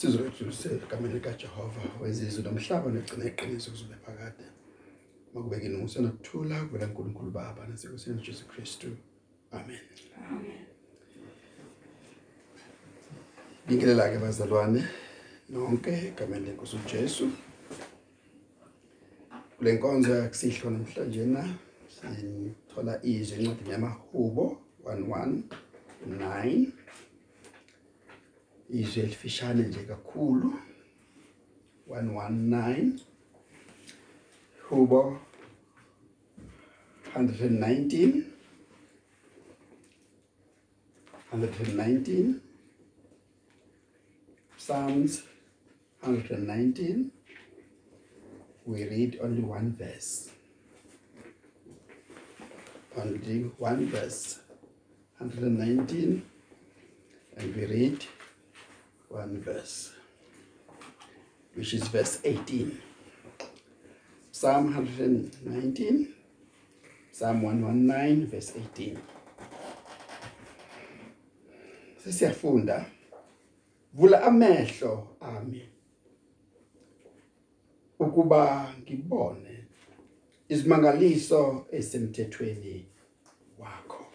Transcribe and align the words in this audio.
Sizolethu 0.00 0.52
segameni 0.52 1.14
likaJehova 1.14 1.82
wezizwe 2.00 2.42
nomhlaba 2.42 2.90
negcina 2.90 3.24
iqiniso 3.30 3.70
kuzube 3.70 3.94
phakade. 4.04 4.44
Makubeke 5.34 5.68
nomusa 5.68 6.00
nokuthula 6.00 6.64
kuvela 6.64 6.86
kuNkulunkulu 6.86 7.30
Baba 7.30 7.66
naseNkosini 7.66 8.22
Jesu 8.22 8.44
Kristu. 8.48 8.88
Amen. 9.52 9.80
Ngikelela 13.66 14.10
ke 14.10 14.18
bazalwane 14.18 14.82
nonke 15.50 15.92
egameni 16.08 16.46
lenkosi 16.46 16.76
uJesu. 16.76 17.30
Kule 19.58 19.72
nkonzo 19.72 20.14
yakusihlo 20.14 20.70
namhlanje 20.70 21.24
na 21.26 21.44
sithola 22.00 23.04
izwi 23.04 23.44
encwadini 23.44 23.70
yamahubo 23.70 24.44
119 24.84 26.79
izwi 28.72 29.02
elifishane 29.02 29.62
nje 29.62 29.82
kakhulu. 29.82 30.52
119 31.88 32.98
Hubo 34.68 35.18
119 37.14 38.22
119 41.32 42.34
Psalms 44.56 45.22
119 46.02 47.10
we 48.66 48.84
read 48.84 49.18
only 49.20 49.42
one 49.42 49.72
verse. 49.72 50.30
Only 52.96 53.50
one 53.58 53.86
verse. 53.86 54.38
119 55.18 56.22
and 57.36 57.56
we 57.56 57.66
read 57.66 58.04
one 59.10 59.40
verse 59.40 59.90
which 61.54 61.74
is 61.74 61.88
verse 61.88 62.20
18 62.24 62.80
Psalm 64.30 64.64
119 64.66 66.14
Psalm 67.12 67.42
119 67.42 68.26
verse 68.26 68.52
18 68.56 68.98
Sesiyafunda 72.04 72.86
vula 73.94 74.22
amehlo 74.22 75.16
ami 75.20 75.68
ukuba 77.98 78.74
ngibone 78.80 79.64
izimangaliso 80.48 81.66
esemthethweni 81.70 82.86
wakho. 83.58 84.06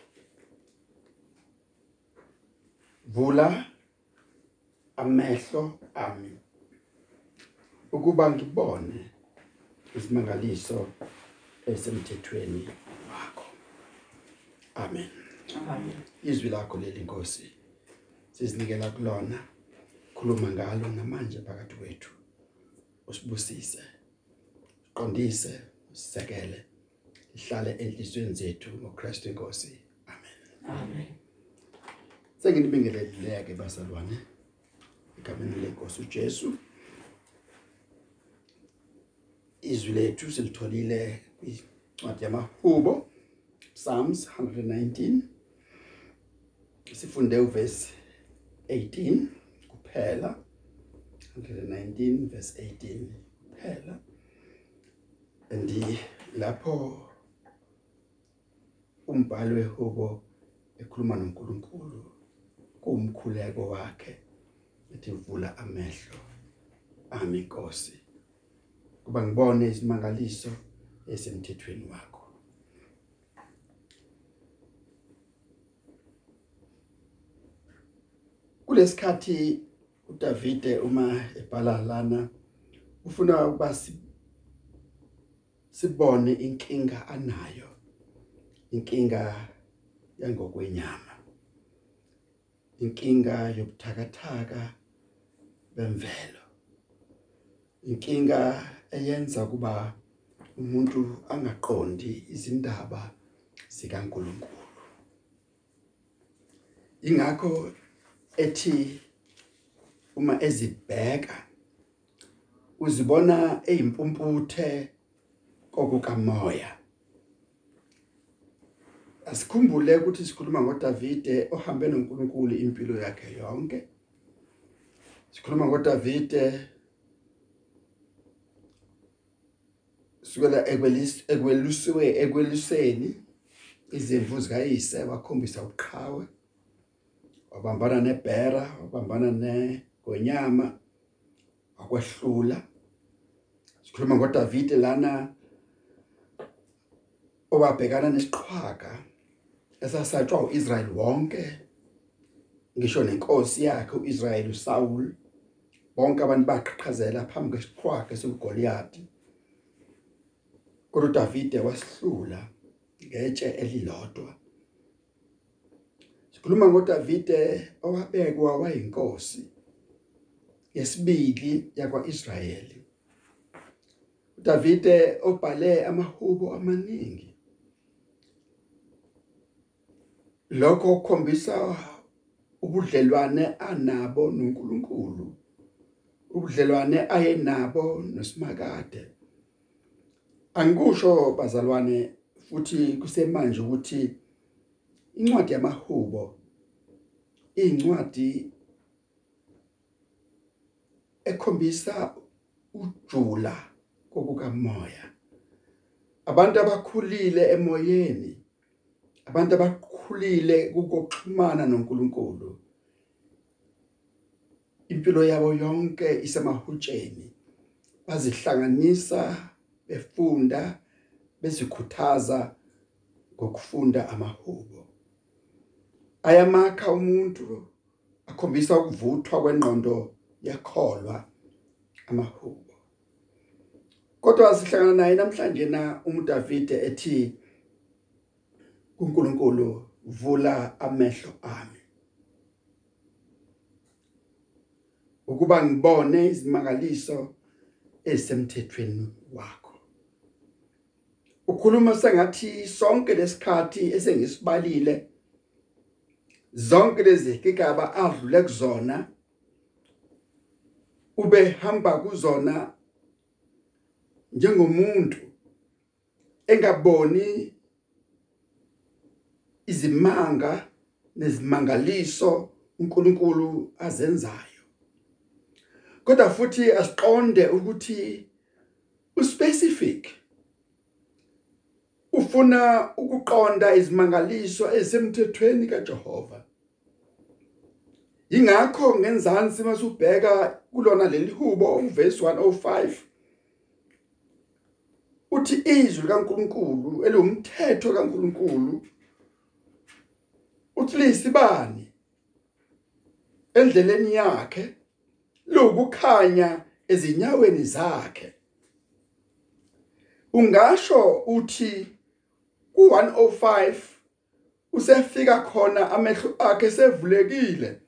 Vula 3.05 3.65
amehlo 4.97 5.79
ami. 5.95 6.31
Ukuba 7.91 8.31
ngibone 8.31 9.09
isimangaliso 9.95 10.87
esemthethweni 11.67 12.69
wakho. 13.09 13.45
Amen. 14.75 15.09
Amen. 15.69 16.01
izwi 16.23 16.49
lakho 16.49 16.77
leli 16.77 17.03
Nkosi 17.03 17.51
sizinikela 18.31 18.91
kulona. 18.91 19.39
Khuluma 20.15 20.47
ngalo 20.51 20.87
namanje 20.87 21.39
phakathi 21.39 21.75
kwethu. 21.75 22.11
Usibusise 23.07 23.83
qondise 24.93 25.61
usisekele 25.91 26.65
ihlale 27.35 27.71
enhlizweni 27.71 28.33
zethu 28.33 28.69
ngoKristu 28.69 29.29
Inkosi 29.29 29.79
amen. 30.07 30.79
Amen. 30.81 31.07
senginibingelele 32.37 33.43
ke 33.43 33.53
bazalwane. 33.53 34.34
Egameni 35.25 35.61
lenkosi 35.61 36.01
uJesu 36.01 36.53
izwi 39.61 39.91
lethu 39.93 40.31
silitholile 40.31 41.21
kwincwadi 41.39 42.23
yamahubo 42.23 43.07
Psalms 43.73 44.29
119 44.39 45.21
sifunde 46.93 47.39
uverse 47.39 47.93
18 48.69 49.25
kuphela. 49.67 50.39
119 51.37 52.27
verse 52.27 52.61
18 52.61 53.05
kuphela. 53.49 53.99
Andi 55.49 55.99
lapho 56.37 57.01
umbhalo 59.07 59.55
wehubo 59.55 60.23
ekhuluma 60.79 61.15
noNkulunkulu 61.15 62.11
kumkhuleko 62.81 63.69
wakhe. 63.69 64.24
Ethi 64.95 65.11
vula 65.25 65.49
amehlo 65.63 66.19
ami 67.17 67.39
Nkosi. 67.45 67.93
Kuba 69.03 69.19
ngibone 69.25 69.63
isimangaliso 69.73 70.51
esemthethweni 71.13 71.85
wakho. 71.91 72.23
Kulesikhathi 78.65 79.61
uDavide 80.09 80.79
uma 80.79 81.05
ebhala 81.39 81.81
lana 81.81 82.29
ufuna 83.05 83.47
ukuba 83.47 83.73
si- 83.73 84.01
sibone 85.71 86.31
inkinga 86.45 87.07
anayo 87.07 87.69
inkinga 88.75 89.21
yangokwenyama 90.21 91.13
inkinga 92.83 93.35
yobuthakathaka 93.57 94.61
bemvelo. 95.75 96.43
Inkinga 97.83 98.39
eyenza 98.91 99.45
kuba 99.45 99.93
umuntu 100.57 100.99
angaqondi 101.29 102.11
izindaba 102.33 103.11
zikaNkuluNkulu. 103.69 104.65
Ingakho 107.07 107.71
ethi 108.37 109.01
uma 110.15 110.43
ezibheka 110.43 111.35
uzibona 112.79 113.61
eyimpumputhe 113.67 114.89
kokukamoya. 115.71 116.71
Asikhumbule 119.25 119.97
ukuthi 119.97 120.25
sikhuluma 120.25 120.61
ngoDavide 120.61 121.47
ohambe 121.51 121.87
noNkulunkulu 121.87 122.55
impilo 122.55 122.95
yakhe 123.01 123.37
yonke. 123.37 123.79
Sikhuluma 125.35 125.65
ngoDavide 125.67 126.43
sukela 130.29 130.59
ekwelis 130.73 131.23
ekwelusiwe 131.33 132.05
ekweluseni 132.23 133.09
izimvu 133.97 134.39
zikayise 134.39 135.03
wakhombisa 135.03 135.59
uqhawe 135.69 136.23
wabambana 137.51 138.01
neBhera 138.01 138.63
wabambana 138.81 139.31
negonyama 139.31 140.79
wakwehlula. 141.77 142.57
Sikhuluma 143.83 144.15
ngoDavide 144.15 144.75
lana 144.77 145.11
owabhekana 147.51 148.09
nesiqhwaga 148.09 148.91
esasatshwa 149.83 150.43
uIsrael 150.47 150.89
wonke 150.99 151.43
ngisho 152.77 153.03
nenkosi 153.03 153.63
yakhe 153.63 153.95
uIsrael 153.97 154.49
uSaul. 154.49 155.05
Bonke 155.95 156.23
abantu 156.23 156.45
baqhaqhazela 156.47 157.25
phambi 157.31 157.57
kwesiqhwaga 157.57 158.15
soGoliath 158.21 158.95
kodwa 160.91 161.09
uDavide 161.09 161.59
wasihlula 161.59 162.49
ngetshe 163.07 163.45
elilodwa. 163.49 164.35
Sikhuluma 166.31 166.67
ngoDavide 166.67 167.71
owabekwa 167.81 168.57
wayinkosi 168.57 169.51
yesibili 170.73 171.71
yakwaIsrayeli. 171.75 172.85
uDavide 174.37 175.19
obhale 175.21 175.85
amahubo 175.85 176.53
amaningi. 176.53 177.35
Lokho 180.49 180.95
kukhombisa 180.95 181.77
ubudlelwane 182.61 183.45
anabo 183.45 184.31
noNkulunkulu. 184.31 185.34
Ubudlelwane 186.35 186.97
ayenabo 187.15 187.83
nosimakade. 188.13 189.01
Angikusho 190.53 191.35
bazalwane 191.37 191.97
futhi 192.45 192.97
kusemanje 193.01 193.59
ukuthi 193.61 194.01
incwadi 195.15 195.53
yamahubo 195.53 196.23
incwadi 197.55 198.51
ekhombisa 201.25 201.93
ujula 202.73 203.55
kokukamoya. 204.11 205.03
Abantu 206.25 206.55
abakhulile 206.59 207.43
emoyeni 207.55 208.31
abantu 209.25 209.51
abakhulile 209.55 210.57
kukokuxhumana 210.73 211.63
noNkulunkulu. 211.65 212.49
Impilo 214.89 215.23
yabo 215.23 215.53
yonke 215.53 216.21
isemahutsheni. 216.23 217.33
Bazihlanganisa 218.07 219.21
befunda 219.87 220.79
bezikhuthaza 221.41 222.55
ngokufunda 223.33 224.09
amahubo. 224.09 224.87
Ayamakha 226.23 226.91
umuntu 226.91 227.67
akhombisa 228.27 228.79
ukuvuthwa 228.79 229.41
kwengqondo 229.41 230.15
yakholwa 230.41 231.25
amahubo. 232.07 232.73
Kodwa 234.21 234.55
sihlangana 234.55 234.93
naye 234.93 235.15
namhlanje 235.15 235.65
na 235.65 236.01
uMdavide 236.05 236.75
ethi 236.87 237.37
kuNkulunkulu 238.97 239.89
vula 240.05 240.79
amehlo 240.79 241.31
ami. 241.41 241.74
Ukuba 245.27 245.65
ngibone 245.65 246.27
izimangaliso 246.27 247.35
ezisemthethweni 248.03 249.07
wakho. 249.33 249.73
Ukhuluma 251.47 251.95
sengathi 251.95 252.67
sonke 252.67 253.13
lesikhathi 253.13 253.93
esengisibalile 253.95 255.09
zonke 256.53 257.03
lezi 257.03 257.37
kigaba 257.37 257.93
adlule 257.93 258.41
kuzona 258.43 259.07
ube 261.17 261.49
hamba 261.49 261.97
kuzona 261.97 262.73
njengomuntu 264.31 265.17
engaboni 266.47 267.53
izimanga 269.65 270.67
nezimangaliso 271.15 272.49
uNkulunkulu 272.79 273.73
azenzayo. 273.79 274.54
Kodwa 276.05 276.29
futhi 276.29 276.71
asiqonde 276.71 277.47
ukuthi 277.47 278.25
uspecific 279.15 280.07
ufuna 282.13 282.89
ukuqonda 282.97 283.75
izimangaliso 283.75 284.65
ezisemthethweni 284.77 285.67
kaJehova. 285.67 286.43
Ingakho 288.29 288.99
ngenzansi 288.99 289.63
masubheka 289.63 290.61
kulona 290.73 291.09
leli 291.09 291.31
hubo 291.31 291.75
uvesi 291.75 292.23
105 292.23 292.93
uthi 295.31 295.55
izwi 295.65 296.07
kaNkuluNkulu 296.07 297.05
elumthetho 297.05 297.93
kaNkuluNkulu 297.93 298.81
uthi 300.75 300.97
lisibani 300.97 301.87
endleleni 303.53 304.13
yakhe? 304.13 304.75
Lokukhanya 305.45 306.61
ezinyaweni 306.87 307.63
zakhe. 307.63 308.33
Ungasho 310.33 311.23
uthi 311.27 311.87
ku105 312.75 313.75
usefika 314.73 315.41
khona 315.41 315.91
amehlo 315.91 316.35
akhe 316.39 316.71
sevulekile. 316.71 317.79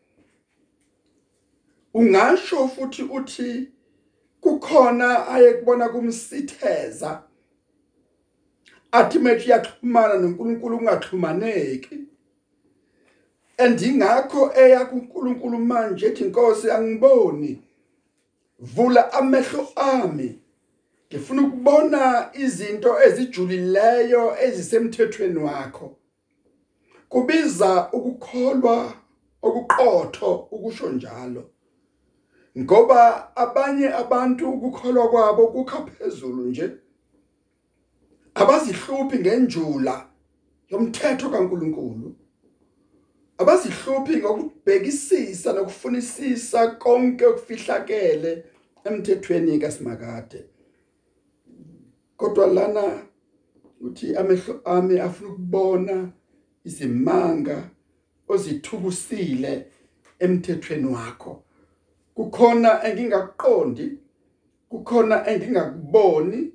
Ungasho 1.93 2.67
futhi 2.67 3.03
uthi 3.03 3.71
kukhona 4.41 5.27
ayekubona 5.27 5.89
kumsitheza. 5.89 7.23
Athi 8.91 9.19
methi 9.19 9.49
yaxhumana 9.49 10.13
noNkulunkulu 10.17 10.77
kungaxhumaneki 10.77 12.07
andingakho 13.57 14.51
eya 14.55 14.85
kuNkulunkulu 14.85 15.59
manje 15.59 16.05
ethi 16.05 16.23
inkosi 16.23 16.71
angiboni. 16.71 17.61
Vula 18.59 19.13
amehlo 19.13 19.67
ami. 19.75 20.39
Ngifuna 21.09 21.41
ukubona 21.41 22.29
izinto 22.33 23.03
ezijulileyo 23.05 24.35
ezisemthethweni 24.45 25.39
wakho. 25.39 25.95
Kubiza 27.09 27.89
ukukholwa 27.91 28.93
okuqotho 29.41 30.35
ukusho 30.51 30.89
njalo. 30.89 31.49
Ngoba 32.57 33.35
abanye 33.35 33.87
abantu 33.93 34.49
ukukholwa 34.49 35.09
kwabo 35.09 35.47
kukha 35.47 35.85
phezulu 35.85 36.43
nje. 36.43 36.71
Abazihluphi 38.35 39.19
ngenjula 39.19 40.07
yomthetho 40.69 41.29
kaNkuluNkulu. 41.29 42.06
Abazihluphi 43.37 44.17
ngokubhekisisa 44.17 45.53
nokufunisisa 45.53 46.67
konke 46.67 47.25
okufihlakele 47.25 48.43
emthethweni 48.85 49.59
kaSimakade. 49.59 50.45
Kodwa 52.17 52.47
lana 52.47 53.01
uthi 53.81 54.15
amehlo 54.15 54.61
ami 54.65 54.99
afuna 54.99 55.29
ukubona 55.29 56.11
izimanga 56.65 57.69
ozithubusile 58.27 59.65
emthethweni 60.19 60.85
wakho. 60.85 61.43
Kukhona 62.15 62.83
engingakuqondi 62.83 63.97
kukhona 64.69 65.27
engingakuboni 65.27 66.51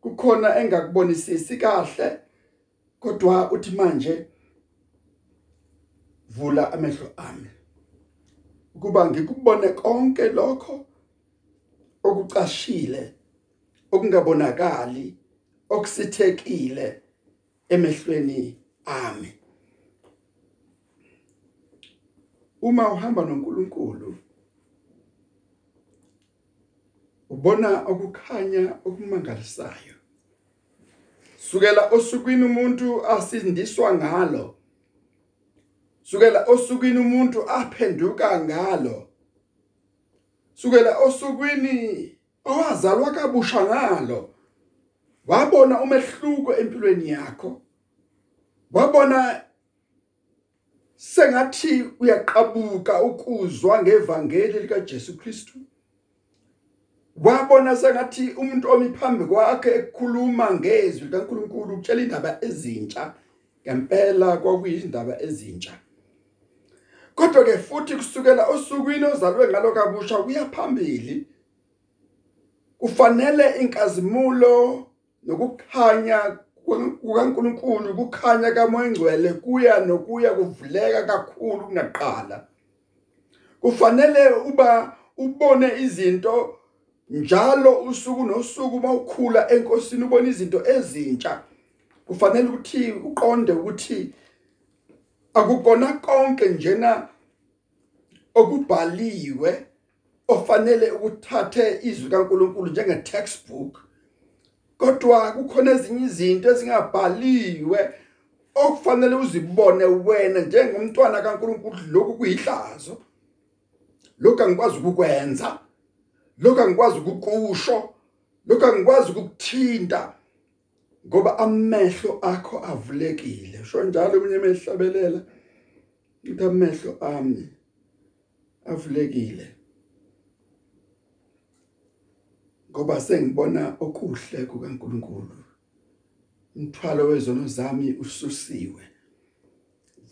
kukhona 0.00 0.58
engakubonisisi 0.60 1.56
kahle 1.56 2.18
kodwa 3.00 3.52
uthi 3.52 3.70
manje 3.70 4.26
vula 6.28 6.72
amehlo 6.72 7.12
ami. 7.16 7.50
Ukuba 8.74 9.10
ngikubone 9.10 9.68
konke 9.68 10.28
lokho 10.28 10.86
okucashile 12.02 13.14
okungabonakali 13.92 15.16
okusithekile 15.70 17.02
emehlweni 17.68 18.56
ami. 18.84 19.32
Uma 22.62 22.92
uhamba 22.92 23.24
noNkulunkulu 23.24 24.16
ubona 27.30 27.86
okukhanya 27.86 28.78
okumangalisayo. 28.84 29.94
Sukela 31.36 31.90
osukwini 31.90 32.44
umuntu 32.44 33.06
asindiswa 33.06 33.94
ngalo 33.94 34.57
sukela 36.10 36.44
osukwini 36.44 36.98
umuntu 36.98 37.50
aphenduka 37.50 38.40
ngalo. 38.40 39.08
Sukela 40.54 40.98
osukwini 40.98 42.18
owazalwa 42.44 43.10
kabusha 43.10 43.64
ngalo 43.64 44.34
wabona 45.26 45.80
umehluko 45.80 46.56
empilweni 46.56 47.08
yakho. 47.08 47.62
Wabona 48.72 49.40
sengathi 50.96 51.84
uyaqabuka 52.00 53.02
ukuzwa 53.02 53.82
ngevangeli 53.82 54.58
lika 54.60 54.80
Jesu 54.80 55.16
Kristu. 55.16 55.58
Wabona 57.16 57.76
sengathi 57.76 58.30
umuntu 58.30 58.70
omi 58.70 58.88
phambi 58.88 59.24
kwakhe 59.24 59.70
ekhuluma 59.70 60.54
ngezwi 60.54 61.08
kaNkuluNkulu 61.08 61.74
ukutshela 61.74 62.02
indaba 62.02 62.38
ezintsha 62.40 63.14
ngempela 63.66 64.36
kwakuyizindaba 64.36 65.22
ezintsha. 65.22 65.78
Kodwa 67.18 67.44
ke 67.44 67.58
futhi 67.58 67.96
kusukela 67.96 68.46
osukwini 68.46 69.04
ozalwe 69.04 69.48
ngalo 69.48 69.72
kabusha 69.72 70.16
kuya 70.18 70.44
phambili 70.46 71.26
kufanele 72.78 73.50
inkazimulo 73.60 74.86
nokukhanya 75.22 76.38
kukaNkuluNkulu 77.00 77.94
kukhanya 77.94 78.52
kamoya 78.52 78.90
ngcwele 78.90 79.32
kuya 79.32 79.80
nokuya 79.80 80.30
kuvuleka 80.30 81.02
kakhulu 81.02 81.66
kunaqala. 81.66 82.46
Kufanele 83.60 84.28
uba 84.28 84.96
ubone 85.16 85.82
izinto 85.82 86.58
njalo 87.10 87.80
usuku 87.80 88.24
nosuku 88.24 88.80
mawukhula 88.80 89.50
enkosini 89.50 90.04
ubona 90.04 90.28
izinto 90.28 90.66
ezintsha. 90.66 91.42
Kufanele 92.06 92.48
ukuthi 92.48 92.92
uqonde 92.92 93.52
ukuthi 93.52 94.12
akukona 95.38 95.92
konke 95.92 96.48
njena 96.48 97.08
okubhaliwe 98.34 99.66
ofanele 100.28 100.90
ukuthathe 100.90 101.78
izwi 101.82 102.10
kaNkuluNkulu 102.10 102.70
njenge 102.70 102.94
textbook 102.94 103.72
kodwa 104.78 105.32
kukhona 105.32 105.70
ezinye 105.70 106.06
izinto 106.06 106.50
ezingabhaliwe 106.50 107.80
okufanele 108.54 109.14
uzibone 109.14 109.84
wena 109.84 110.40
njengomntwana 110.40 111.22
kaNkuluNkulu. 111.22 111.76
Lokhu 111.90 112.14
kuyihlazo 112.14 112.96
lokhu 114.18 114.42
angikwazi 114.42 114.76
ukukwenza 114.78 115.58
lokhu 116.38 116.60
angikwazi 116.60 116.98
ukukusho 116.98 117.94
lokhu 118.46 118.66
angikwazi 118.66 119.10
ukukuthinta. 119.10 120.12
ngoba 121.08 121.38
amehlo 121.38 122.18
akho 122.22 122.58
avulekile. 122.58 123.60
Usho 123.62 123.84
njalo 123.84 124.18
umunye 124.18 124.38
mehlabelela 124.38 125.24
ukuthi 126.24 126.44
amehlo 126.44 126.98
ami 127.00 127.48
avulekile. 128.66 129.46
Ngoba 132.70 133.00
sengibona 133.00 133.76
okuhle 133.80 134.46
kukaNkuluNkulu. 134.46 135.36
Umthwalo 136.56 137.06
wezono 137.08 137.46
zami 137.46 137.92
ususiwe. 138.00 138.82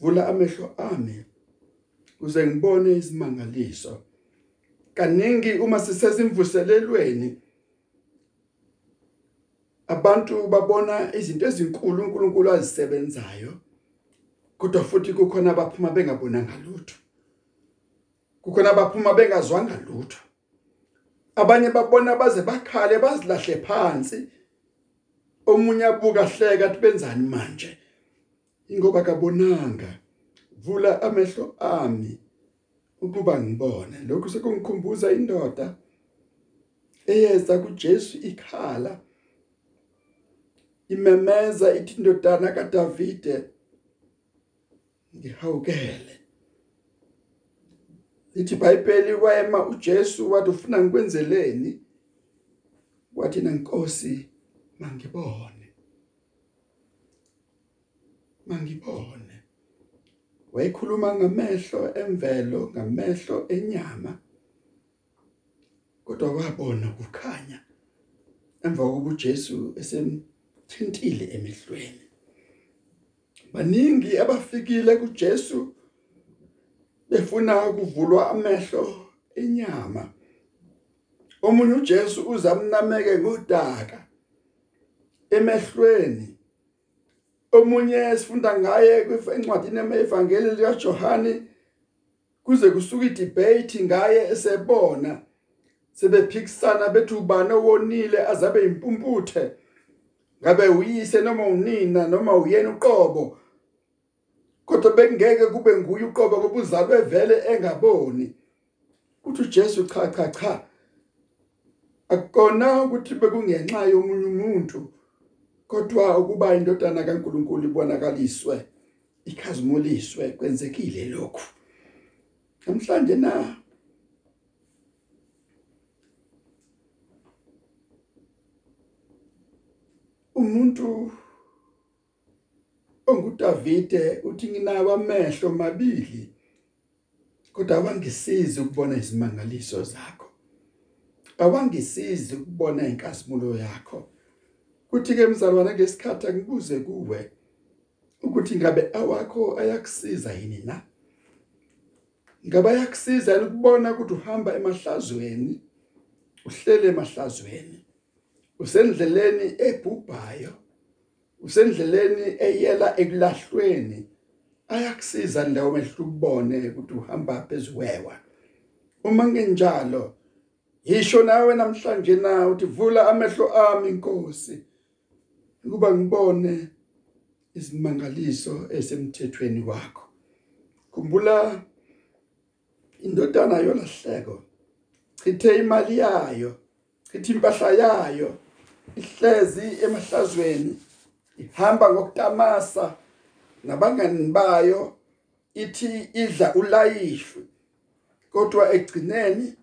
Vula 0.00 0.28
amehlo 0.28 0.74
ami 0.78 1.24
kuze 2.18 2.46
ngibone 2.46 2.96
isimangaliso 2.96 4.02
kaningi 4.94 5.52
uma 5.52 5.78
sisezimvuselelweni 5.80 7.36
abantu 9.88 10.48
babona 10.48 11.14
izinto 11.16 11.46
ezinkulu 11.46 12.02
uNkulunkulu 12.02 12.50
azisebenzayo 12.52 13.52
kodwa 14.58 14.84
futhi 14.84 15.12
kukhona 15.12 15.50
abaphuma 15.50 15.90
bengabonanga 15.90 16.56
lutho. 16.64 16.96
Kukhona 18.42 18.70
abaphuma 18.70 19.14
bengazwanga 19.14 19.76
lutho. 19.86 20.18
Abanye 21.36 21.70
babona 21.70 22.16
baze 22.16 22.42
bakhale 22.42 22.98
bazilahle 22.98 23.56
phansi. 23.66 24.28
Omunye 25.46 25.84
abuka 25.84 26.24
hleka 26.24 26.66
athi 26.66 26.80
benzani 26.80 27.28
manje? 27.28 27.78
Ingoba 28.68 29.02
kabonanga 29.02 30.00
vula 30.64 31.02
amehlo 31.02 31.54
ami 31.58 32.18
ukuba 33.00 33.40
ngibone. 33.40 33.96
Lokhu 34.08 34.28
sekungikhumbuza 34.30 35.12
indoda 35.12 35.74
eyeza 37.06 37.58
kuJesu 37.58 38.18
ikhala. 38.18 39.00
Imemeza 40.88 41.74
ithi 41.78 41.94
indodana 41.94 42.52
kaDavide. 42.52 43.44
Ngihawukele. 45.16 46.20
Ithi 48.34 48.54
iBhayibheli 48.54 49.12
wayema 49.14 49.68
uJesu 49.68 50.32
wathi 50.32 50.50
ufuna 50.50 50.80
ngikwenzeleni? 50.82 51.80
Wathi 53.14 53.40
nankosi 53.40 54.28
mangibone. 54.78 55.72
Mangibone. 58.46 59.42
Wayikhuluma 60.52 61.14
ngamehlo 61.14 61.94
emvelo 61.94 62.70
ngamehlo 62.70 63.48
enyama 63.48 64.18
kodwa 66.04 66.32
wabona 66.32 66.90
ukukhanya 66.90 67.58
emva 68.64 68.82
kokuba 68.84 69.10
uJesu 69.10 69.74
esemthintile 70.68 71.24
emehlweni. 71.34 72.00
Baningi 73.52 74.18
abafikile 74.18 74.96
kuJesu 74.96 75.74
befuna 77.10 77.66
ukuvulwa 77.66 78.30
amehlo 78.30 79.06
enyama. 79.34 80.12
Omunye 81.42 81.74
uJesu 81.74 82.30
uzamnameke 82.30 83.18
ngodaka 83.18 84.06
emehlweni. 85.30 86.38
Omunye 87.52 88.16
sifunda 88.16 88.58
ngaye 88.58 89.04
kwincwadini 89.04 89.76
yemevangeli 89.76 90.50
likaJohane 90.50 91.42
kuze 92.42 92.70
kusuka 92.70 93.04
idebate 93.04 93.84
ngaye 93.84 94.28
esebona 94.28 95.22
sebephikisana 95.92 96.88
bethi 96.88 97.14
ubani 97.14 97.52
owonile 97.52 98.26
azabe 98.26 98.64
impumputhe? 98.64 99.50
Ngabe 100.42 100.68
uyise 100.68 101.20
noma 101.20 101.46
unina 101.46 102.08
noma 102.08 102.36
uyena 102.36 102.70
uqobo? 102.70 103.38
Kodwa 104.66 104.96
bekungeke 104.96 105.46
kube 105.46 105.76
nguye 105.76 106.04
uqobo 106.04 106.38
ngoba 106.38 106.60
uzalwe 106.60 107.02
vele 107.02 107.42
engaboni. 107.48 108.34
Uthi 109.24 109.42
uJesu 109.42 109.84
cha 109.84 110.06
cha 110.06 110.28
cha. 110.28 110.62
Akukona 112.08 112.82
ukuthi 112.82 113.14
bekungenxa 113.14 113.86
yomunye 113.86 114.26
umuntu 114.26 114.92
kodwa 115.68 116.18
ukuba 116.18 116.54
indodana 116.54 117.02
kaNkuluNkulu 117.02 117.64
ibonakaliswe 117.64 118.66
ikhazimuliswe 119.24 120.28
kwenzekile 120.28 121.04
lokhu. 121.04 121.42
Namhlanje 122.66 123.16
na? 123.16 123.56
Umuntu 130.36 131.12
onguDavide 133.06 134.20
uthi 134.24 134.48
nginawo 134.48 134.92
amehlo 134.92 135.48
mabili 135.50 136.32
kodwa 137.52 137.76
awangisizi 137.76 138.60
ukubona 138.60 138.96
izimangaliso 138.96 139.82
zakho. 139.82 140.28
Awangisizi 141.38 142.34
ukubona 142.34 142.88
inkazimulo 142.88 143.56
yakho. 143.56 144.08
Kuthi 144.88 145.14
ke 145.14 145.26
mzalwane 145.26 145.74
ngesikhathi 145.74 146.26
angibuze 146.26 146.80
kuwe 146.80 147.30
ukuthi 148.22 148.56
ngabe 148.56 148.90
awakho 148.92 149.58
ayakusiza 149.60 150.32
yini 150.32 150.58
na? 150.64 150.82
Ngabe 152.46 152.68
ayakusiza 152.70 153.42
ukubona 153.42 153.92
ukuthi 153.92 154.14
uhamba 154.14 154.56
emahlazweni 154.56 155.60
uhlele 156.46 156.88
emahlazweni? 156.88 157.85
Usendleleni 158.58 159.46
ebhubhayo 159.58 160.52
usendleleni 161.40 162.36
eyela 162.38 163.00
ekulahlweni. 163.00 164.06
Ayakusiza 164.68 165.48
ndawo 165.48 165.70
mehlu 165.72 166.04
ukubone 166.04 166.68
ukuthi 166.68 166.94
uhamba 166.94 167.42
phezuwewa 167.48 168.16
uma 169.04 169.28
ngenjalo 169.28 170.14
yisho 170.84 171.22
nawe 171.22 171.54
namhlanje 171.54 172.16
na 172.16 172.48
uthi 172.48 172.66
vula 172.66 173.08
amehlo 173.10 173.54
ami 173.54 173.88
inkosi 173.88 174.64
ukuba 175.64 175.94
ngibone 175.94 176.68
izimangaliso 177.54 178.66
esemthethweni 178.70 179.62
wakho. 179.62 180.02
Khumbula 180.92 181.62
indodana 183.02 183.58
yolahleko 183.58 184.42
chithe 185.24 185.58
imali 185.58 185.98
yayo 185.98 186.56
chithi 187.12 187.32
impahla 187.32 187.70
yayo. 187.70 188.38
Ihlezi 188.96 189.84
emahlazweni 189.84 190.76
ihamba 191.38 191.92
ngokutamasa 191.92 192.94
nabangani 193.64 194.32
bayo 194.32 194.96
ithi 195.54 196.08
idla 196.12 196.54
ulayishwe 196.54 197.42
kodwa 198.32 198.74
egcineni 198.74 199.54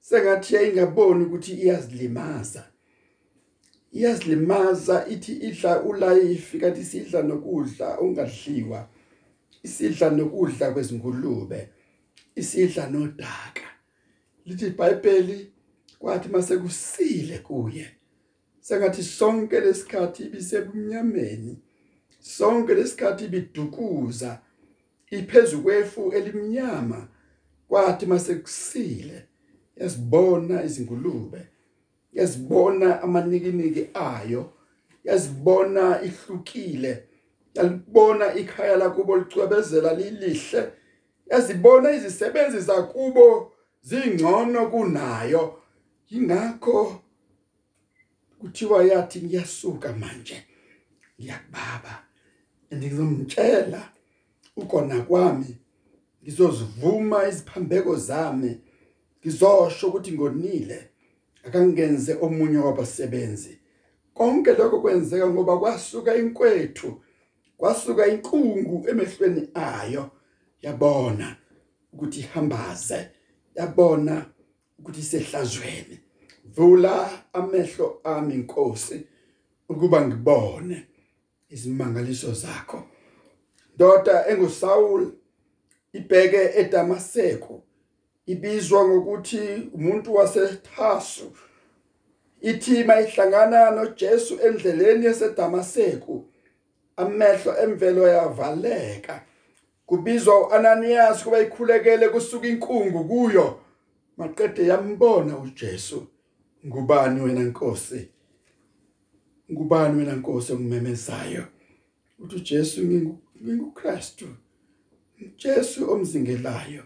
sengathi 0.00 0.54
yayingaboni 0.54 1.24
ukuthi 1.24 1.52
iyazilimaza. 1.52 2.64
Iyazilimaza 3.92 5.06
ithi 5.08 5.32
idla 5.32 5.82
ulayifi 5.82 6.58
kanti 6.58 6.84
sidla 6.84 7.22
nokudla 7.22 7.98
ongadliwa 7.98 8.88
isidla 9.62 10.10
nokudla 10.10 10.70
kwezingulube 10.70 11.68
isidla 12.36 12.90
nodaka. 12.90 13.66
Lithi 14.46 14.66
iBhayibheli 14.66 15.52
kwathi 15.98 16.28
mase 16.28 16.56
kusile 16.58 17.38
kuye. 17.38 17.95
Sengathi 18.66 19.02
sonke 19.02 19.60
lesikhathi 19.60 20.22
ibisebumnyameni 20.22 21.58
sonke 22.20 22.74
lesikhathi 22.74 23.28
bidukuza 23.28 24.38
iphezulu 25.10 25.62
kwefu 25.62 26.12
elimnyama 26.12 27.08
kwathi 27.68 28.06
mase 28.06 28.34
kusile 28.34 29.26
yasibona 29.76 30.64
izingulube 30.64 31.46
yazibona 32.12 33.02
amanikiniki 33.02 33.88
ayo 33.94 34.52
yazibona 35.04 36.02
ihlukile 36.02 37.04
yalibona 37.54 38.34
ikhaya 38.34 38.76
lakubo 38.76 39.16
licwebezela 39.16 39.94
lilihle 39.94 40.72
yazibona 41.30 41.90
izisebenzi 41.90 42.60
zakubo 42.60 43.52
zingcono 43.82 44.70
kunayo. 44.70 45.58
Ingakho 46.10 47.02
kuthiwa 48.38 48.84
yathi 48.84 49.18
ngiyasuka 49.22 49.92
manje 49.92 50.38
ngiyakubaba 51.18 51.94
ngizomtshela 52.74 53.92
ukona 54.56 55.00
kwami 55.02 55.56
ngizozivuma 56.22 57.28
iziphambeko 57.28 57.96
zami 57.96 58.60
ngizosho 59.20 59.88
ukuthi 59.88 60.12
ngonile 60.12 60.78
akangenze 61.46 62.12
omunye 62.20 62.58
wabasebenzi. 62.58 63.58
Konke 64.14 64.52
lokho 64.52 64.80
kwenzeka 64.80 65.30
ngoba 65.30 65.58
kwasuka 65.58 66.16
inkwethu 66.16 67.02
kwasuka 67.56 68.06
inkungu 68.06 68.88
emehlweni 68.88 69.48
ayo. 69.54 70.10
Yabona 70.62 71.36
ukuthi 71.92 72.20
ihambaze 72.20 73.08
yabona 73.54 74.26
ukuthi 74.78 75.02
sehlazweni 75.02 76.00
vula 76.56 77.10
amehlo 77.32 78.00
ami 78.04 78.34
inkosi 78.34 79.06
ukuba 79.68 80.06
ngibone 80.06 80.86
izimangaliso 81.50 82.32
zakho. 82.32 82.82
Ndoda 83.74 84.26
enguSaul 84.28 85.12
ibheke 85.92 86.50
eDamaseko 86.60 87.62
ibizwa 88.26 88.88
ngokuthi 88.88 89.70
umuntu 89.74 90.14
waseThasu 90.14 91.32
ithi 92.40 92.84
mayihlangana 92.84 93.70
noJesu 93.70 94.38
endleleni 94.46 95.06
yaseDamaseko 95.06 96.24
amehlo 96.96 97.58
emvelo 97.62 98.08
yavaleka. 98.08 99.22
Kubizwa 99.86 100.48
uAnanias 100.48 101.24
kuba 101.24 101.40
ikhulekele 101.40 102.08
kusuka 102.08 102.48
inkungu 102.48 103.04
kuyo. 103.04 103.60
Maqede 104.16 104.66
yambona 104.66 105.38
uJesu. 105.38 106.06
Ngubani 106.66 107.20
wena 107.20 107.40
Nkosi? 107.40 108.08
Ngubani 109.52 109.98
wena 109.98 110.16
Nkosi 110.16 110.52
ongimemezayo 110.52 111.44
uthi 112.18 112.36
uJesu 112.36 112.82
nginguKristu. 113.42 114.26
Jesu 115.36 115.90
omzingelayo. 115.92 116.82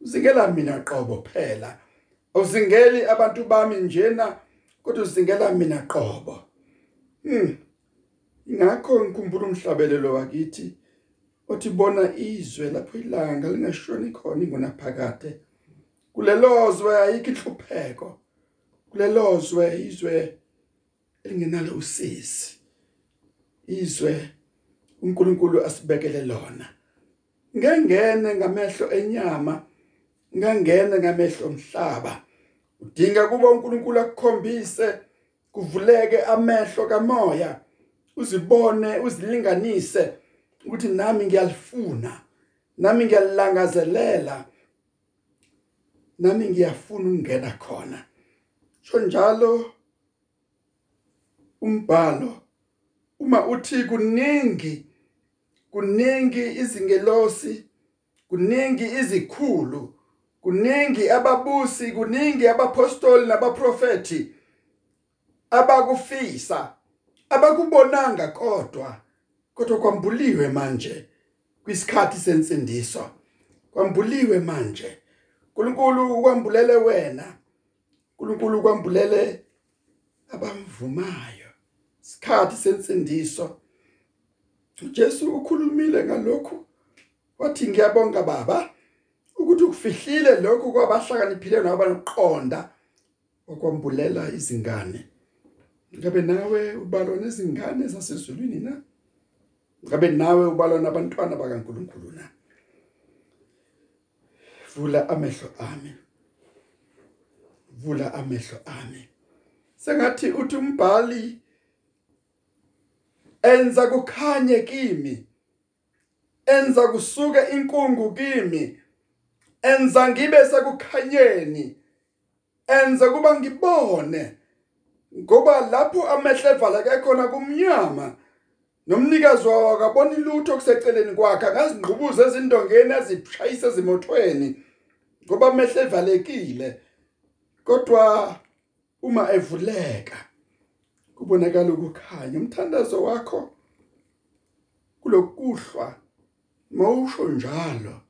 Uzingela 0.00 0.52
mina 0.52 0.80
qobo 0.80 1.22
phela. 1.22 1.78
Awuzingeli 2.34 3.04
abantu 3.04 3.44
bami 3.44 3.76
njena 3.76 4.36
kodwa 4.82 5.02
uzingela 5.02 5.52
mina 5.52 5.78
qobo. 5.78 6.44
Hm 7.22 7.56
ingakho 8.50 9.04
ngikhumbula 9.04 9.46
umhlabelelo 9.46 10.14
wakithi 10.14 10.76
othi 11.48 11.70
bona 11.70 12.16
izwe 12.16 12.70
lapho 12.70 12.98
ilanga 12.98 13.48
lingashoni 13.48 14.10
khona 14.12 14.42
ingunaphakade 14.44 15.40
kulelozwe 16.12 16.96
ayikho 16.96 17.30
inhlupheko. 17.30 18.18
Kulelozwe 18.90 19.80
izwe 19.88 20.38
elingenalo 21.24 21.74
usisi. 21.76 22.58
Izwe 23.66 24.30
uNkulunkulu 25.02 25.64
asibekele 25.64 26.22
lona. 26.24 26.66
Ngengene 27.56 28.34
ngamehlo 28.34 28.90
enyama 28.98 29.62
ngangena 30.36 30.98
ngamehlo 30.98 31.46
omhlaba. 31.46 32.22
Udinga 32.80 33.28
kuba 33.28 33.50
uNkulunkulu 33.50 34.00
akukhombise 34.00 34.98
kuvuleke 35.52 36.18
amehlo 36.22 36.86
kamoya. 36.86 37.60
Uzibone 38.16 38.98
uzilinganise 38.98 40.12
ukuthi 40.66 40.88
nami 40.88 41.26
ngiyalifuna 41.26 42.20
nami 42.78 43.04
ngiyalangazelela 43.04 44.44
nami 46.18 46.48
ngiyafuna 46.50 47.08
ukungena 47.08 47.50
khona. 47.50 48.04
Sho 48.90 49.00
njalo 49.00 49.72
umbhalo. 51.60 52.36
Uma 53.18 53.46
uthi 53.46 53.84
kuningi 53.84 54.86
kuningi 55.70 56.42
izingelosi 56.60 57.64
kuningi 58.28 58.84
izikhulu 58.84 59.94
kuningi 60.40 61.10
ababusi 61.10 61.92
kuningi 61.92 62.48
abapostoli 62.48 63.26
nabaprofeti 63.26 64.34
abakufisa 65.50 66.72
abakubonanga 67.30 68.28
kodwa 68.28 68.96
kodwa 69.54 69.78
kwambuliwe 69.78 70.48
manje 70.48 71.08
kwisikhathi 71.64 72.18
sensindiso. 72.18 73.10
Kwambuliwe 73.70 74.40
manje. 74.40 74.98
uNkulunkulu 75.56 76.18
ukwambulele 76.18 76.76
wena. 76.76 77.39
uNkulunkulu 78.20 78.58
ukwambulele 78.58 79.44
abamvumayo 80.28 81.50
isikhathi 82.02 82.56
sensindiso. 82.56 83.56
uJesu 84.82 85.36
ukhulumile 85.36 86.04
ngalokhu 86.04 86.66
wathi 87.38 87.68
ngiyabonga 87.68 88.22
baba 88.22 88.70
ukuthi 89.38 89.64
ukufihlile 89.64 90.40
lokhu 90.40 90.72
kwabahlakaniphile 90.72 91.60
nabanoqonda 91.60 92.70
okwambulela 93.48 94.32
izingane. 94.32 95.00
Ngabe 95.98 96.22
nawe 96.22 96.76
ubalwa 96.76 97.16
nezingane 97.16 97.88
zasezulwini 97.88 98.60
na? 98.60 98.82
Ngabe 99.84 100.08
nawe 100.08 100.46
ubalwa 100.46 100.80
nabantwana 100.80 101.36
bakaNkuluNkulu 101.36 102.10
na? 102.10 102.24
Vula 104.76 105.08
amehlo 105.08 105.48
ami. 105.58 105.92
Vula 107.84 108.14
amehlo 108.14 108.58
ami. 108.66 109.08
Sengathi 109.76 110.32
uthi 110.32 110.56
umbhali 110.56 111.40
enza 113.42 113.86
kukhanye 113.86 114.62
kimi 114.62 115.26
enza 116.46 116.88
kusuke 116.88 117.40
inkungu 117.52 118.12
kimi 118.12 118.78
enza 119.62 120.08
ngibe 120.08 120.46
sekukhanyeni 120.46 121.76
enza 122.66 123.10
kuba 123.10 123.40
ngibone 123.40 124.36
ngoba 125.18 125.60
lapho 125.70 126.08
amehlo 126.08 126.50
evaleke 126.50 126.98
khona 127.02 127.28
kumnyama 127.28 128.16
nomnikazi 128.86 129.48
wawo 129.48 129.70
akaboni 129.76 130.16
lutho 130.16 130.54
kuseceleni 130.54 131.14
kwakhe 131.14 131.46
akazingqubuze 131.46 132.22
ezindongeni 132.22 132.92
azishayise 132.92 133.66
ezimothweni 133.66 134.62
ngoba 135.24 135.48
amehlo 135.48 135.82
evalekile. 135.82 136.80
Kodwa 137.70 138.36
uma 139.02 139.32
evuleka 139.32 140.16
kubonakala 141.14 141.72
ukukhanya. 141.72 142.38
Umthandazo 142.38 143.02
wakho 143.02 143.50
kulokuhlwa 145.00 145.94
mawusho 146.70 147.28
njalo. 147.28 148.00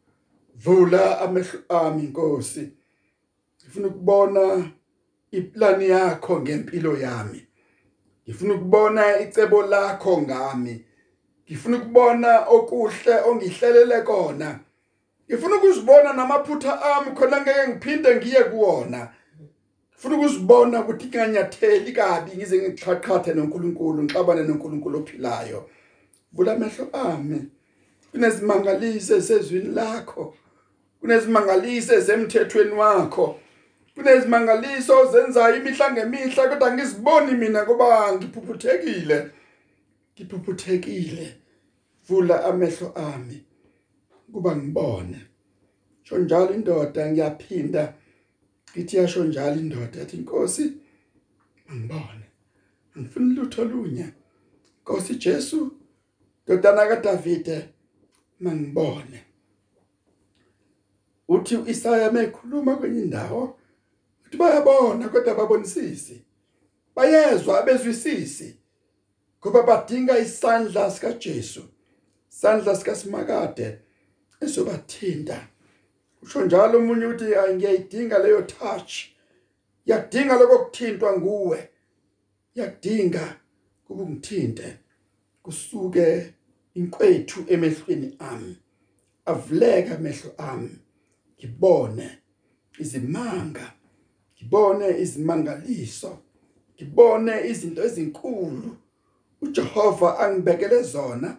Vula 0.55 1.21
amehlo 1.21 1.61
ami 1.69 2.03
Nkosi. 2.03 2.73
Ngifuna 3.63 3.89
ukubona 3.89 4.71
iplani 5.31 5.89
yakho 5.89 6.41
ngempilo 6.41 6.97
yami. 6.97 7.47
Ngifuna 8.25 8.55
ukubona 8.55 9.21
icebo 9.21 9.63
lakho 9.63 10.23
ngami. 10.23 10.85
Ngifuna 11.47 11.77
ukubona 11.77 12.47
okuhle 12.49 13.21
ongihlelele 13.21 14.03
kona. 14.03 14.61
Ngifuna 15.29 15.57
ukuzibona 15.57 16.13
namaphutha 16.13 16.83
ami 16.83 17.17
khona 17.17 17.41
ngeke 17.41 17.69
ngiphinde 17.69 18.17
ngiye 18.17 18.45
kuwona. 18.45 19.20
Ngifuna 20.01 20.17
ukuzibona 20.17 20.81
ukuthi 20.81 21.07
nganyatheli 21.07 21.93
kabi 21.93 22.31
ngize 22.37 22.57
ngiqhaqhathe 22.59 23.35
noNkulunkulu 23.35 24.03
ngixabane 24.03 24.43
noNkulunkulu 24.43 24.99
ophilayo. 24.99 25.69
Vula 26.33 26.53
amehlo 26.53 26.89
ami. 26.93 27.41
Kunezimangalise 28.11 29.23
sezwini 29.23 29.75
lakho. 29.75 30.35
Kunezimangalise 31.01 32.01
zemthethweni 32.01 32.73
wakho. 32.73 33.41
Kunezimangaliso 33.95 35.13
zenzayo 35.13 35.57
imihla 35.57 35.93
ngemihla 35.93 36.49
kodwa 36.49 36.73
ngiziboni 36.73 37.33
mina 37.33 37.65
ngoba 37.65 38.13
ngiphuphuthekile 38.13 39.31
ngiphuphuthekile 40.15 41.35
vula 42.09 42.45
amehlo 42.45 42.93
ami. 42.95 43.45
Kuba 44.33 44.57
ngibone. 44.57 45.21
Sho 46.03 46.19
njalo 46.19 46.55
indoda 46.55 47.11
ngiyaphinda 47.11 47.95
ngithi 48.73 48.97
yasho 48.97 49.25
njalo 49.25 49.57
indoda 49.57 49.99
yathi 50.01 50.17
inkosi 50.17 50.73
ngibone. 51.75 52.27
Ngifuna 52.99 53.35
lutho 53.35 53.65
lunye. 53.65 54.07
Nkosi 54.83 55.15
Jesu 55.15 55.73
ndodana 56.45 56.87
kaDavide 56.87 57.69
mangibone. 58.41 59.25
Uthi 61.29 61.57
uIsaya 61.57 62.13
mekhuluma 62.13 62.77
kwenye 62.77 63.03
indawo 63.03 63.59
uthi 64.27 64.37
bayabona 64.37 65.09
kodwa 65.09 65.35
babonisisi 65.35 66.23
bayezwa 66.97 67.61
abezwisisi 67.61 68.57
ngoba 69.41 69.63
badinga 69.63 70.19
isandla 70.19 70.91
sika 70.91 71.13
Jesu 71.13 71.63
isandla 72.31 72.77
sika 72.77 72.95
Simakade 72.95 73.79
esobathinta 74.41 75.49
usho 76.23 76.45
njalo 76.45 76.79
umunye 76.79 77.07
uthi 77.07 77.25
ngiyayidinga 77.55 78.19
leyo 78.19 78.43
touch. 78.43 78.93
Yakudinga 79.87 80.35
lokuthintwa 80.39 81.19
nguwe. 81.19 81.69
Yakudinga 82.55 83.37
ukungithinte 83.89 84.77
kusuke 85.43 86.35
inkwethu 86.75 87.45
emehlweni 87.49 88.17
ami. 88.19 88.57
Avuleka 89.27 89.95
amehlo 89.95 90.31
ami. 90.39 90.79
Ngibone 91.39 92.19
izimanga. 92.79 93.73
Ngibone 94.37 95.01
izimangaliso. 95.01 96.19
Ngibone 96.75 97.49
izinto 97.49 97.85
ezinkulu. 97.85 98.77
uJehova 99.43 100.19
angibekele 100.19 100.83
zona. 100.83 101.37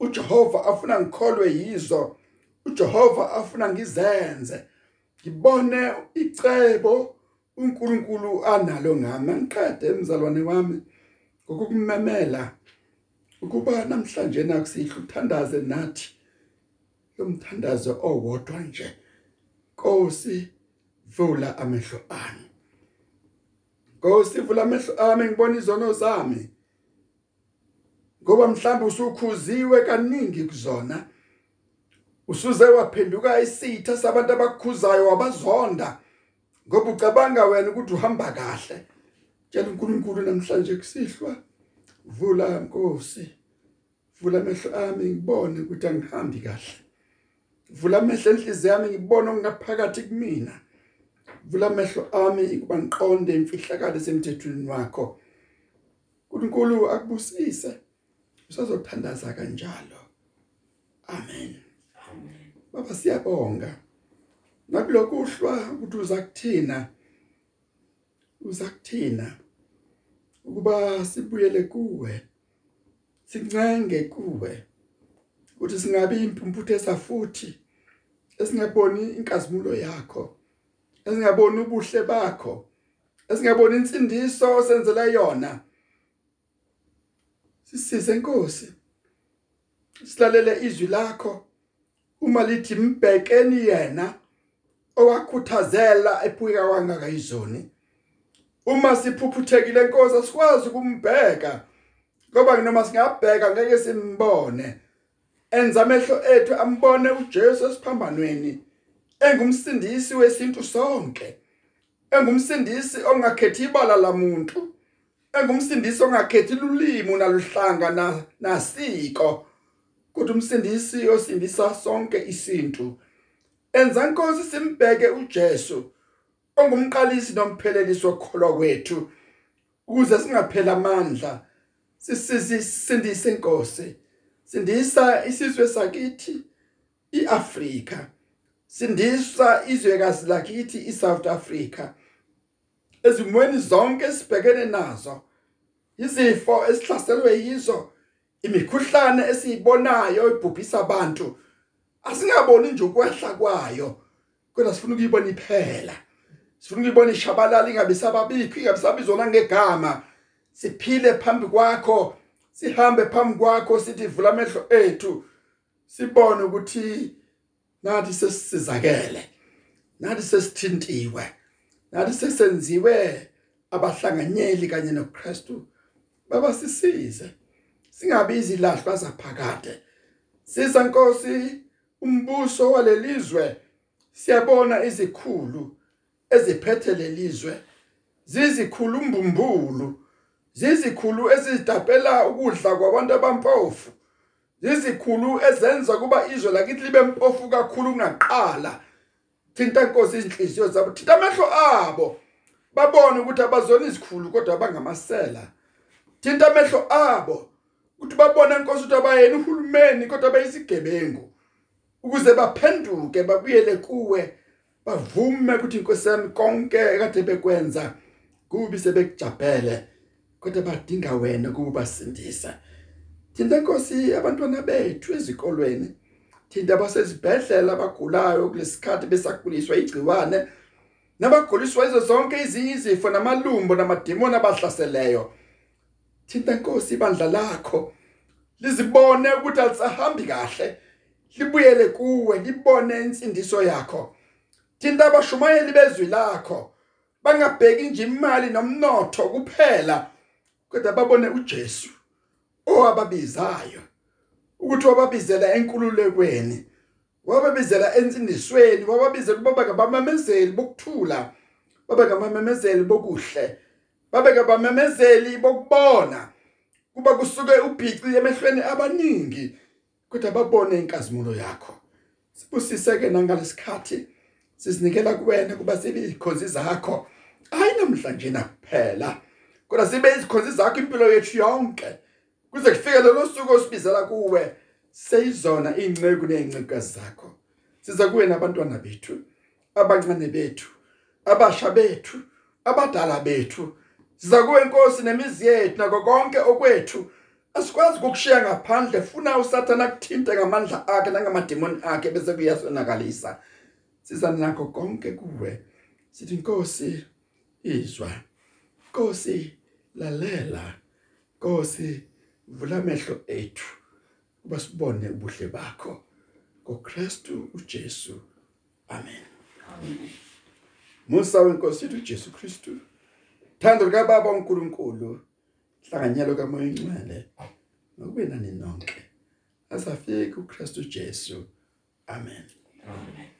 uJehova 0.00 0.66
afuna 0.66 1.00
ngikholwe 1.00 1.52
yizo. 1.52 2.16
uJehova 2.68 3.32
afuna 3.32 3.72
ngizenze. 3.72 4.64
Ngibone 5.20 5.92
icebo 6.14 7.16
uNkulunkulu 7.56 8.46
analo 8.46 8.96
ngami. 8.96 9.32
Angiqede 9.32 9.86
emzalwane 9.86 10.40
wami 10.40 10.76
ngokukumemela 11.44 12.42
ukuba 13.42 13.84
namhlanje 13.84 14.42
nakusihle 14.44 14.94
uthandaze 14.94 15.60
nathi 15.60 16.08
lomthandazo 17.18 17.92
owodwa 18.02 18.60
nje. 18.60 18.88
Nkosi 19.72 20.48
vula 21.16 21.58
amehlo 21.58 22.00
ami. 22.08 22.44
Nkosi 23.96 24.40
vula 24.40 24.62
amehlo 24.62 24.92
ami 24.98 25.24
ngibona 25.24 25.56
izono 25.58 25.92
zami. 25.92 26.50
Ngoba 28.22 28.48
mhlawumbe 28.48 28.84
usukhuziwe 28.86 29.84
kaningi 29.84 30.44
kuzona. 30.44 31.06
Usuze 32.28 32.64
waphenduka 32.64 33.40
isitha 33.40 33.96
sabantu 33.96 34.32
abakukhuzayo 34.32 35.06
wabazonda. 35.08 35.98
Ngoba 36.68 36.90
ucabanga 36.90 37.44
wena 37.44 37.70
ukuthi 37.70 37.94
uhamba 37.94 38.32
kahle. 38.32 38.86
Tshela 39.50 39.68
uNkulunkulu 39.68 40.22
namhlanje 40.22 40.76
kusihlwa. 40.76 41.36
Vula 42.04 42.60
Nkosi. 42.60 43.30
Vula 44.20 44.40
amehlo 44.40 44.76
ami 44.76 45.04
ngibone 45.04 45.60
ukuthi 45.60 45.86
angihambi 45.86 46.40
kahle. 46.40 46.74
Vula 47.70 47.98
amehlo 47.98 48.30
enhliziyo 48.32 48.72
yami 48.72 48.88
ngibone 48.88 49.30
okungaphakathi 49.30 50.02
kumina. 50.02 50.60
Vula 51.44 51.66
amehlo 51.66 52.08
ami 52.12 52.58
kuba 52.58 52.78
ngiqonde 52.78 53.34
imfihlakalo 53.34 54.00
semthethweni 54.00 54.68
wakho. 54.68 55.20
uNkulunkulu 56.30 56.90
akubusise. 56.90 57.80
Usazothandaza 58.50 59.32
kanjalo. 59.32 60.00
Amen. 61.08 61.67
Baba 62.78 62.94
siyabonga. 62.94 63.76
Nakulokhu 64.68 65.20
uhlwa 65.20 65.70
ukuthi 65.72 65.96
uza 65.96 66.22
kuthina 66.22 66.88
uza 68.40 68.70
kuthina 68.70 69.36
ukuba 70.44 71.04
sibuyele 71.04 71.62
kuwe 71.62 72.22
sincenge 73.24 74.04
kuwe 74.04 74.64
ukuthi 75.56 75.78
singabi 75.80 76.24
impumputhe 76.24 76.74
esafuthi 76.74 77.58
esingaboni 78.38 79.10
inkazimulo 79.10 79.74
yakho 79.74 80.36
esingaboni 81.04 81.60
ubuhle 81.60 82.02
bakho 82.02 82.68
esingaboni 83.28 83.76
insindiso 83.76 84.56
osenzela 84.56 85.04
yona. 85.04 85.60
Sisize 87.64 88.16
inkosi 88.16 88.72
silalele 90.04 90.66
izwi 90.66 90.86
lakho. 90.86 91.47
Uma 92.20 92.42
lithi 92.42 92.74
mbhekeni 92.74 93.66
yena 93.66 94.14
owakhuthazela 94.96 96.24
ephika 96.24 96.68
kwangaka 96.68 97.08
izoni. 97.08 97.70
Uma 98.66 98.96
siphuphuthekile 98.96 99.82
inkosi 99.82 100.16
asikwazi 100.16 100.68
ukumbheka. 100.68 101.60
Ngoba 102.30 102.56
noma 102.56 102.84
singabheka 102.84 103.50
ngeke 103.50 103.78
simbone. 103.78 104.74
Enza 105.50 105.82
amehlo 105.82 106.22
ethu 106.34 106.54
ambone 106.54 107.10
uJesu 107.10 107.66
esiphambanweni 107.66 108.64
engumsindisi 109.20 110.14
wesintu 110.14 110.64
sonke 110.64 111.36
engumsindisi 112.10 112.98
ongakhethi 113.02 113.64
ibala 113.64 113.96
lamuntu 113.96 114.74
engumsindisi 115.32 116.02
ongakhethi 116.02 116.54
ulimi 116.54 117.14
naluhlanga 117.16 117.90
na 117.90 118.22
nasiko. 118.40 119.47
Kodwa 120.18 120.34
umsindisi 120.34 121.08
osindisa 121.08 121.74
sonke 121.74 122.24
isintu. 122.28 122.98
Enza 123.72 124.08
inkosi 124.08 124.50
simbheke 124.50 125.08
uJesu 125.08 125.92
ongumqalisi 126.56 127.32
nomphelelisi 127.32 128.06
wokukholwa 128.06 128.56
kwethu 128.56 129.10
ukuze 129.86 130.18
singaphela 130.18 130.72
amandla. 130.72 131.46
Sisindise 131.98 133.30
inkosi. 133.30 133.96
Sindisa 134.44 135.24
isizwe 135.26 135.68
sakithi 135.68 136.42
iAfrika. 137.12 138.10
Sindisa 138.66 139.64
izwekazi 139.68 140.26
lakithi 140.26 140.78
iSouth 140.88 141.26
Africa. 141.26 141.88
Ezimweni 143.02 143.58
zonke 143.58 144.04
esibhekene 144.04 144.64
nazo 144.64 145.20
izifo 145.98 146.66
esihlaselwe 146.70 147.38
yizo 147.44 147.90
imikhuhlane 148.42 149.22
esiyibonayo 149.28 150.30
ibhubhisa 150.30 150.80
abantu 150.80 151.38
asingaboni 152.02 152.72
nje 152.72 152.84
ukwehla 152.84 153.34
kwayo. 153.34 153.96
Kodwa 154.54 154.74
sifuna 154.74 154.94
ukuyibona 154.94 155.28
iphela. 155.28 155.94
Sifuna 156.58 156.80
ukuyibona 156.80 157.12
ishabalala 157.12 157.70
ingabe 157.70 157.94
sababikho 157.94 158.60
ingabe 158.60 158.78
sabizona 158.78 159.26
ngegama 159.26 160.02
siphile 160.52 161.14
phambi 161.14 161.46
kwakho 161.46 162.16
sihambe 162.52 163.06
phambi 163.06 163.38
kwakho 163.38 163.80
sithi 163.80 164.06
vula 164.06 164.30
amehlo 164.30 164.66
ethu 164.70 165.24
sibone 165.86 166.42
ukuthi 166.42 167.14
nathi 167.82 168.12
sesizakele 168.12 169.30
nathi 170.00 170.22
sesithintiwe 170.22 171.32
nathi 171.92 172.12
sesenziwe 172.12 173.28
abahlanganyeli 173.70 174.68
kanye 174.68 174.92
noKristu. 174.92 175.66
Baba 176.28 176.54
sisize 176.54 177.30
singabi 177.98 178.38
izilahlwa 178.38 178.96
zaphakade 178.96 179.80
sisa 180.44 180.84
Nkosi 180.84 181.60
umbuso 182.00 182.72
walelizwe 182.72 183.56
siyabona 184.12 184.84
izikhulu 184.84 185.76
eziphethe 186.30 186.94
lelizwe. 186.94 187.60
Zizikhulu 188.24 189.02
mbumbulu 189.02 190.00
zizikhulu 190.52 191.30
ezidapela 191.32 192.26
ukudla 192.28 192.76
kwabantu 192.76 193.14
abampofu. 193.14 193.90
Zizikhulu 194.62 195.40
ezenza 195.48 195.96
kuba 195.96 196.26
izwe 196.26 196.52
lakithi 196.52 196.80
libe 196.80 197.02
mpofu 197.02 197.48
kakhulu 197.48 197.92
kunaqala. 197.92 198.80
Thinta 199.54 199.84
Nkosi 199.84 200.18
izinhliziyo 200.18 200.68
zabo 200.68 200.90
thinta 200.90 201.16
amehlo 201.16 201.46
abo. 201.54 202.16
Babone 202.74 203.20
ukuthi 203.20 203.42
abazona 203.42 203.86
izikhulu 203.86 204.30
kodwa 204.30 204.56
bangamasela. 204.56 205.42
Thinta 206.20 206.46
amehlo 206.46 206.92
abo. 206.92 207.48
Ukuthi 207.98 208.16
babone 208.16 208.58
Nkosi 208.58 208.84
ukuthi 208.84 208.94
abayena 208.94 209.36
uhulumeni 209.36 210.06
kodwa 210.06 210.30
bayisigebengu 210.30 211.32
ukuze 212.02 212.34
baphenduke 212.34 213.22
babuyele 213.22 213.76
kuwe 213.76 214.34
bavume 214.86 215.54
ukuthi 215.54 215.78
Nkosi 215.78 216.08
yami 216.08 216.28
konke 216.28 216.78
ekade 216.78 217.22
bekwenza 217.22 217.94
kubi 218.48 218.78
sebekujabhele 218.78 219.84
kodwa 220.40 220.62
badinga 220.62 221.14
wena 221.14 221.50
ukuba 221.50 221.86
sindisa 221.86 222.58
thinta 223.38 223.60
Nkosi 223.60 224.14
abantwana 224.14 224.62
bethu 224.62 225.14
ezikolweni. 225.14 225.94
Thinta 226.48 226.74
abasezibhedlela 226.74 227.72
abagulayo 227.72 228.48
kulesikhathi 228.48 229.06
besaguliswa 229.06 229.76
igciwane. 229.76 230.48
Nabaguliswa 231.18 231.86
izo 231.86 232.00
zonke 232.00 232.42
izinye 232.42 232.72
izifo 232.72 233.10
namalumbo 233.10 233.74
namadimoni 233.74 234.34
abahlaseleyo. 234.34 235.32
Thinta 236.28 236.54
Nkosi 236.54 236.94
ibandla 236.94 237.26
lakho 237.26 237.92
lizibone 238.60 239.32
ukuthi 239.32 239.60
alisahambi 239.60 240.22
kahle 240.22 240.76
libuyele 241.36 241.88
kuwe 241.88 242.38
libone 242.38 243.00
insindiso 243.00 243.62
yakho. 243.62 244.14
Thinta 244.78 245.04
abashumayeli 245.06 245.72
bezwi 245.72 246.06
lakho 246.06 246.70
bangabheki 247.22 247.90
nje 247.90 248.02
imali 248.02 248.50
nomnotho 248.50 249.28
kuphela 249.28 250.10
kodwa 250.68 250.92
babone 250.92 251.28
uJesu 251.28 251.88
owababizayo 252.66 253.80
ukuthi 254.58 254.86
wababizela 254.86 255.54
enkululekweni 255.54 256.66
wababizela 257.24 257.96
ensindisweni 257.96 258.84
wababizela 258.84 259.38
ukuba 259.38 259.64
ngabamamezeli 259.64 260.52
bokuthula 260.52 261.32
babe 261.88 262.06
ngabamamezeli 262.06 262.84
bokuhle. 262.84 263.56
Babe 264.12 264.32
ngabamamezeli 264.32 265.38
bokubona. 265.38 266.28
Kuba 266.94 267.14
kusuke 267.14 267.52
ubhici 267.60 268.16
emehlweni 268.16 268.60
abaningi 268.62 269.58
kodwa 270.08 270.30
babone 270.30 270.78
inkazimulo 270.78 271.34
yakho. 271.34 271.74
Sibusiseke 272.32 273.10
nangalesikhathi 273.10 274.06
sisinikela 274.56 275.14
kuwena 275.14 275.56
kuba 275.56 275.78
sibe 275.78 276.00
izikhonzi 276.00 276.46
zakho. 276.46 277.06
Hayi 277.50 277.72
namhlanje 277.80 278.30
nakuphela 278.30 279.20
kodwa 279.68 279.86
sibe 279.86 280.08
izikhonzi 280.10 280.50
zakho 280.50 280.78
impilo 280.78 281.12
yethu 281.12 281.36
yonke. 281.36 281.98
Kuze 282.50 282.70
kufike 282.70 282.90
lelo 282.90 283.28
suku 283.28 283.52
osibizela 283.52 284.02
kuwe 284.02 284.56
seyizona 284.90 285.76
ingceku 285.76 286.26
nezincekazi 286.26 286.92
zakho. 286.92 287.34
Siza 287.80 288.08
kuwe 288.08 288.26
nabantwana 288.26 288.78
bethu 288.78 289.18
abancane 289.74 290.26
bethu 290.28 290.68
abasha 291.24 291.70
bethu 291.70 292.18
abadala 292.64 293.20
bethu 293.20 293.76
siza 294.18 294.42
kuwe 294.42 294.62
inkosi 294.62 295.02
nemizi 295.02 295.46
yethu 295.46 295.78
nako 295.78 296.02
konke 296.02 296.38
okwethu. 296.38 297.10
Asikwazi 297.54 297.98
ukukushiya 297.98 298.42
ngaphandle 298.42 299.02
funa 299.02 299.38
usathana 299.38 299.88
kuthinte 299.88 300.34
ngamandla 300.34 300.88
akhe 300.88 301.10
nangamademoni 301.10 301.78
akhe 301.82 302.10
bese 302.10 302.34
kuyasonakalisa. 302.34 303.40
Siza 304.02 304.30
nakho 304.32 304.64
konke 304.66 305.12
kuwe. 305.12 305.60
Sithi 306.10 306.34
inkosi 306.34 307.06
izwa. 307.62 308.10
Inkosi 308.86 309.56
lalela. 309.94 310.74
Inkosi 311.34 312.02
vula 312.48 312.76
amehlo 312.76 313.20
ethu 313.26 313.66
kuba 314.42 314.60
sibone 314.60 315.08
ubuhle 315.08 315.48
bakho. 315.48 316.02
ngoKristu 316.64 317.50
uJesu. 317.54 318.20
Amen. 318.88 319.22
Musa 321.08 321.40
wenkosi 321.40 321.86
uJesu 321.86 322.32
Kristu. 322.32 322.70
Thando 323.58 323.84
lika 323.84 324.04
baba 324.04 324.30
uNkulunkulu 324.30 325.20
hlanganyelo 325.90 326.34
kamoya 326.36 326.66
ingcwele 326.66 327.28
nokube 327.98 328.26
nani 328.26 328.52
nonke 328.52 328.94
asafike 329.70 330.34
uKristu 330.40 330.84
Jesu 330.84 331.44
amen 332.06 332.44
Amen. 332.88 333.37